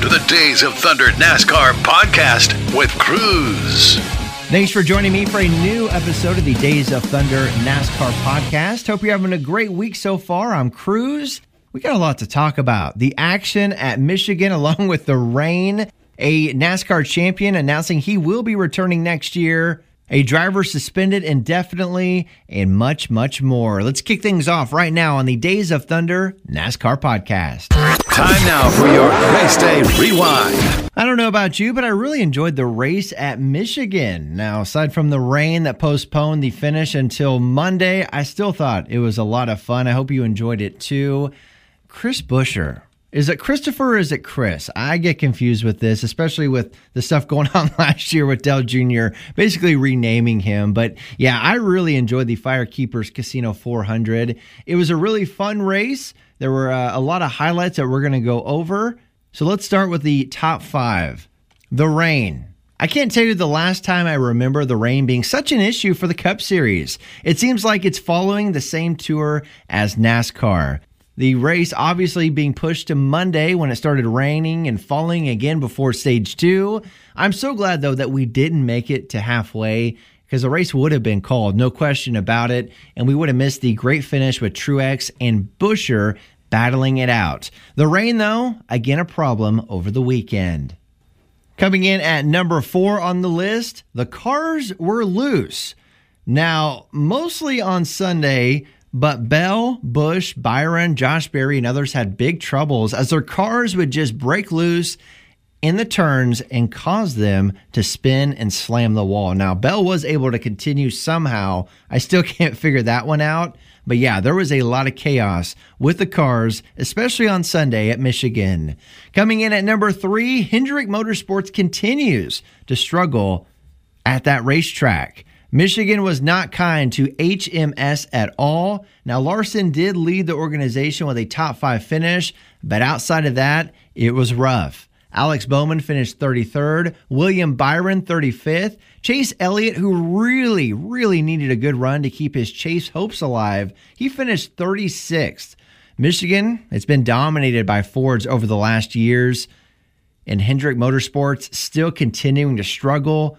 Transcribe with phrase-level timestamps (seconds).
[0.00, 3.98] to the Days of Thunder NASCAR podcast with Cruz.
[4.48, 8.86] Thanks for joining me for a new episode of the Days of Thunder NASCAR podcast.
[8.86, 10.54] Hope you're having a great week so far.
[10.54, 11.42] I'm Cruz.
[11.74, 12.98] We got a lot to talk about.
[12.98, 18.56] The action at Michigan, along with the rain, a NASCAR champion announcing he will be
[18.56, 23.82] returning next year a driver suspended indefinitely, and much, much more.
[23.82, 27.68] Let's kick things off right now on the Days of Thunder NASCAR podcast.
[28.12, 30.90] Time now for your race day rewind.
[30.96, 34.36] I don't know about you, but I really enjoyed the race at Michigan.
[34.36, 38.98] Now, aside from the rain that postponed the finish until Monday, I still thought it
[38.98, 39.86] was a lot of fun.
[39.86, 41.30] I hope you enjoyed it too.
[41.88, 44.70] Chris Buescher is it Christopher or is it Chris?
[44.76, 48.62] I get confused with this, especially with the stuff going on last year with Dale
[48.62, 50.72] Jr., basically renaming him.
[50.72, 54.38] But yeah, I really enjoyed the Firekeepers Casino 400.
[54.66, 56.14] It was a really fun race.
[56.38, 58.98] There were uh, a lot of highlights that we're going to go over.
[59.32, 61.28] So let's start with the top five.
[61.70, 62.46] The rain.
[62.78, 65.92] I can't tell you the last time I remember the rain being such an issue
[65.92, 66.98] for the Cup Series.
[67.24, 70.80] It seems like it's following the same tour as NASCAR.
[71.20, 75.92] The race obviously being pushed to Monday when it started raining and falling again before
[75.92, 76.80] stage two.
[77.14, 80.92] I'm so glad though that we didn't make it to halfway because the race would
[80.92, 84.40] have been called, no question about it, and we would have missed the great finish
[84.40, 86.16] with Truex and Buescher
[86.48, 87.50] battling it out.
[87.74, 90.74] The rain, though, again a problem over the weekend.
[91.58, 95.74] Coming in at number four on the list, the cars were loose.
[96.24, 102.92] Now, mostly on Sunday, but Bell, Busch, Byron, Josh Berry, and others had big troubles
[102.92, 104.96] as their cars would just break loose
[105.62, 109.34] in the turns and cause them to spin and slam the wall.
[109.34, 111.68] Now, Bell was able to continue somehow.
[111.90, 113.56] I still can't figure that one out.
[113.86, 117.98] But yeah, there was a lot of chaos with the cars, especially on Sunday at
[117.98, 118.76] Michigan.
[119.12, 123.46] Coming in at number three, Hendrick Motorsports continues to struggle
[124.04, 125.24] at that racetrack.
[125.52, 128.86] Michigan was not kind to HMS at all.
[129.04, 132.32] Now, Larson did lead the organization with a top five finish,
[132.62, 134.88] but outside of that, it was rough.
[135.12, 141.74] Alex Bowman finished 33rd, William Byron 35th, Chase Elliott, who really, really needed a good
[141.74, 145.56] run to keep his chase hopes alive, he finished 36th.
[145.98, 149.48] Michigan, it's been dominated by Fords over the last years,
[150.28, 153.36] and Hendrick Motorsports still continuing to struggle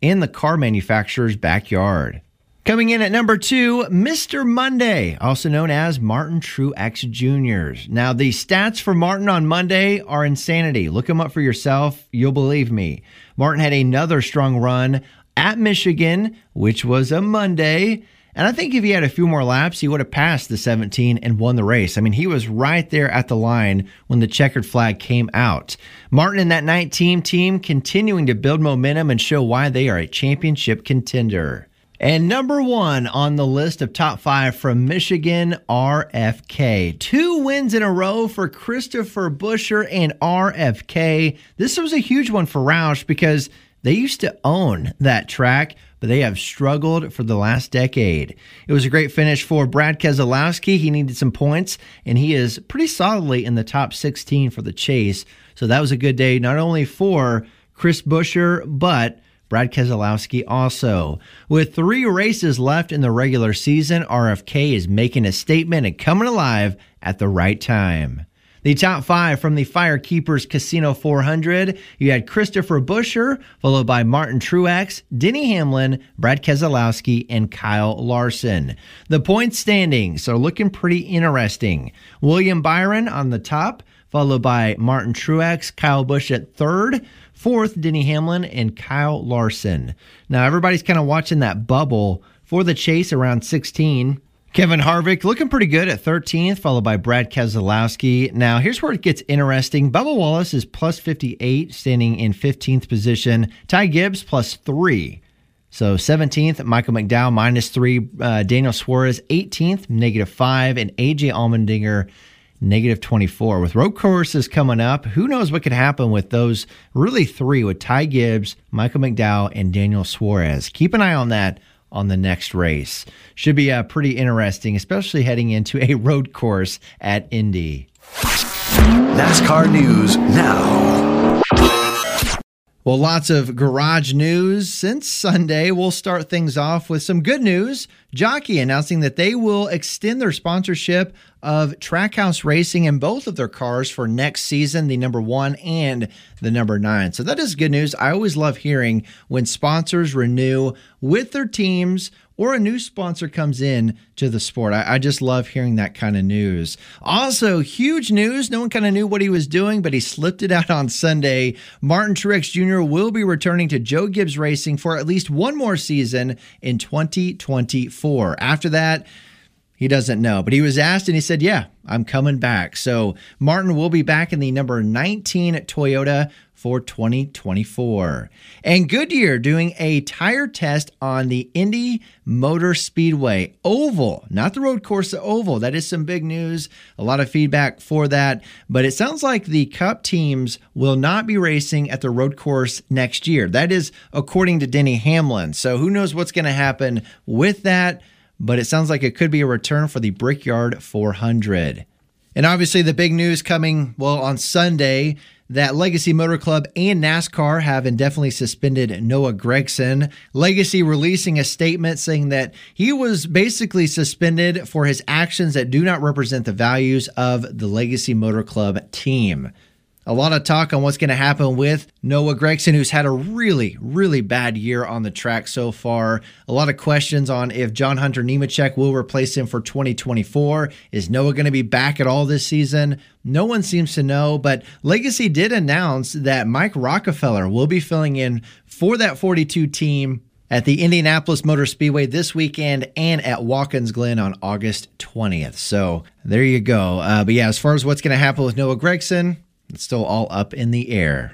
[0.00, 2.20] in the car manufacturer's backyard.
[2.64, 4.46] Coming in at number two, Mr.
[4.46, 7.90] Monday, also known as Martin Truex Jr.
[7.90, 10.90] Now, the stats for Martin on Monday are insanity.
[10.90, 12.06] Look them up for yourself.
[12.12, 13.02] You'll believe me.
[13.38, 15.02] Martin had another strong run
[15.34, 18.04] at Michigan, which was a Monday.
[18.38, 20.56] And I think if he had a few more laps, he would have passed the
[20.56, 21.98] 17 and won the race.
[21.98, 25.76] I mean, he was right there at the line when the checkered flag came out.
[26.12, 30.06] Martin and that 19 team continuing to build momentum and show why they are a
[30.06, 31.66] championship contender.
[31.98, 36.96] And number one on the list of top five from Michigan, RFK.
[37.00, 41.36] Two wins in a row for Christopher Buescher and RFK.
[41.56, 43.50] This was a huge one for Roush because
[43.82, 48.36] they used to own that track, but they have struggled for the last decade.
[48.66, 50.78] It was a great finish for Brad Keselowski.
[50.78, 54.72] He needed some points, and he is pretty solidly in the top 16 for the
[54.72, 55.24] chase.
[55.54, 61.18] So that was a good day, not only for Chris Buescher, but Brad Keselowski also.
[61.48, 66.28] With three races left in the regular season, RFK is making a statement and coming
[66.28, 68.26] alive at the right time.
[68.68, 74.40] The top five from the Firekeepers Casino 400, you had Christopher Buescher, followed by Martin
[74.40, 78.76] Truex, Denny Hamlin, Brad Keselowski, and Kyle Larson.
[79.08, 81.92] The point standings are looking pretty interesting.
[82.20, 88.02] William Byron on the top, followed by Martin Truex, Kyle Busch at third, fourth, Denny
[88.02, 89.94] Hamlin, and Kyle Larson.
[90.28, 94.20] Now, everybody's kind of watching that bubble for the chase around 16.
[94.52, 98.32] Kevin Harvick looking pretty good at 13th, followed by Brad Keselowski.
[98.32, 99.92] Now, here's where it gets interesting.
[99.92, 103.52] Bubba Wallace is plus 58, standing in 15th position.
[103.68, 105.20] Ty Gibbs plus three.
[105.70, 108.08] So 17th, Michael McDowell minus three.
[108.18, 110.78] Uh, Daniel Suarez 18th, negative five.
[110.78, 112.08] And AJ Allmendinger,
[112.60, 113.60] negative 24.
[113.60, 117.78] With road courses coming up, who knows what could happen with those really three with
[117.78, 120.70] Ty Gibbs, Michael McDowell, and Daniel Suarez.
[120.70, 123.04] Keep an eye on that on the next race.
[123.34, 127.88] Should be uh, pretty interesting, especially heading into a road course at Indy.
[129.16, 130.67] NASCAR News now.
[132.88, 135.70] Well, lots of garage news since Sunday.
[135.70, 137.86] We'll start things off with some good news.
[138.14, 143.46] Jockey announcing that they will extend their sponsorship of Trackhouse Racing in both of their
[143.46, 146.08] cars for next season, the number one and
[146.40, 147.12] the number nine.
[147.12, 147.94] So that is good news.
[147.94, 153.60] I always love hearing when sponsors renew with their teams or a new sponsor comes
[153.60, 154.72] in to the sport.
[154.72, 156.78] I, I, just love hearing that kind of news.
[157.02, 158.48] Also, huge news.
[158.48, 160.88] No one kind of knew what he was doing, but he slipped it out on
[160.88, 161.56] Sunday.
[161.82, 162.80] Martin Truex Jr.
[162.80, 168.36] will be returning to Joe Gibbs Racing for at least one more season in 2024.
[168.38, 169.06] After that,
[169.78, 172.74] he doesn't know, but he was asked and he said, Yeah, I'm coming back.
[172.74, 178.28] So Martin will be back in the number 19 Toyota for 2024.
[178.64, 184.82] And Goodyear doing a tire test on the Indy Motor Speedway Oval, not the road
[184.82, 185.60] course, the Oval.
[185.60, 186.68] That is some big news.
[186.98, 188.42] A lot of feedback for that.
[188.68, 192.82] But it sounds like the Cup teams will not be racing at the road course
[192.90, 193.48] next year.
[193.48, 195.52] That is according to Denny Hamlin.
[195.52, 198.02] So who knows what's going to happen with that?
[198.40, 201.86] But it sounds like it could be a return for the Brickyard 400.
[202.34, 205.16] And obviously, the big news coming, well, on Sunday
[205.50, 210.12] that Legacy Motor Club and NASCAR have indefinitely suspended Noah Gragson.
[210.34, 215.82] Legacy releasing a statement saying that he was basically suspended for his actions that do
[215.82, 219.52] not represent the values of the Legacy Motor Club team.
[220.08, 223.10] A lot of talk on what's going to happen with Noah Gragson, who's had a
[223.10, 226.22] really, really bad year on the track so far.
[226.48, 230.72] A lot of questions on if John Hunter Nemechek will replace him for 2024.
[230.92, 233.02] Is Noah going to be back at all this season?
[233.22, 238.16] No one seems to know, but Legacy did announce that Mike Rockenfeller will be filling
[238.16, 243.92] in for that 42 team at the Indianapolis Motor Speedway this weekend and at Watkins
[243.92, 245.56] Glen on August 20th.
[245.56, 246.98] So there you go.
[247.00, 249.36] Uh, but yeah, as far as what's going to happen with Noah Gragson,
[249.68, 251.32] it's still all up in the air.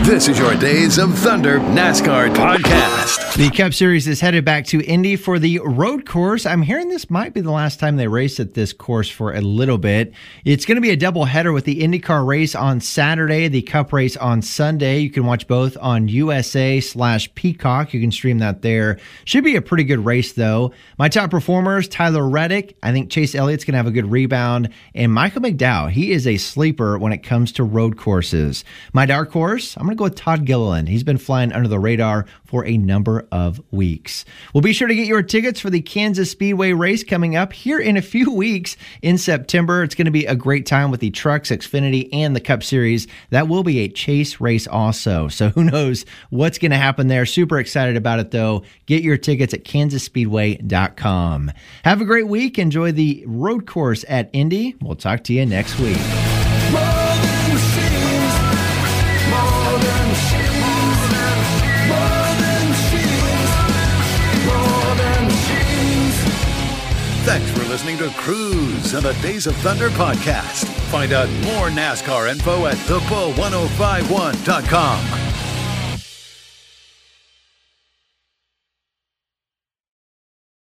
[0.00, 3.36] This is your Days of Thunder NASCAR podcast.
[3.36, 6.44] The Cup Series is headed back to Indy for the road course.
[6.44, 9.40] I'm hearing this might be the last time they race at this course for a
[9.40, 10.12] little bit.
[10.44, 13.92] It's going to be a double header with the IndyCar race on Saturday, the Cup
[13.92, 14.98] race on Sunday.
[14.98, 17.94] You can watch both on USA slash Peacock.
[17.94, 18.98] You can stream that there.
[19.24, 20.72] Should be a pretty good race, though.
[20.98, 22.76] My top performers Tyler Reddick.
[22.82, 24.70] I think Chase Elliott's going to have a good rebound.
[24.96, 25.90] And Michael McDowell.
[25.90, 28.64] He is a sleeper when it comes to road courses.
[28.92, 30.88] My dark horse, I'm going to go with Todd Gilliland.
[30.88, 34.24] He's been flying under the radar for a number of weeks.
[34.54, 37.80] Well, be sure to get your tickets for the Kansas Speedway race coming up here
[37.80, 39.82] in a few weeks in September.
[39.82, 43.08] It's going to be a great time with the trucks, Xfinity, and the Cup Series.
[43.30, 45.28] That will be a chase race also.
[45.42, 47.26] So who knows what's going to happen there.
[47.26, 48.62] Super excited about it though.
[48.86, 51.52] Get your tickets at kansasspeedway.com.
[51.82, 52.60] Have a great week.
[52.60, 54.76] Enjoy the road course at Indy.
[54.80, 55.98] We'll talk to you next week.
[67.24, 70.64] Thanks for listening to Cruz and the Days of Thunder podcast.
[70.90, 75.31] Find out more NASCAR info at thebull1051.com.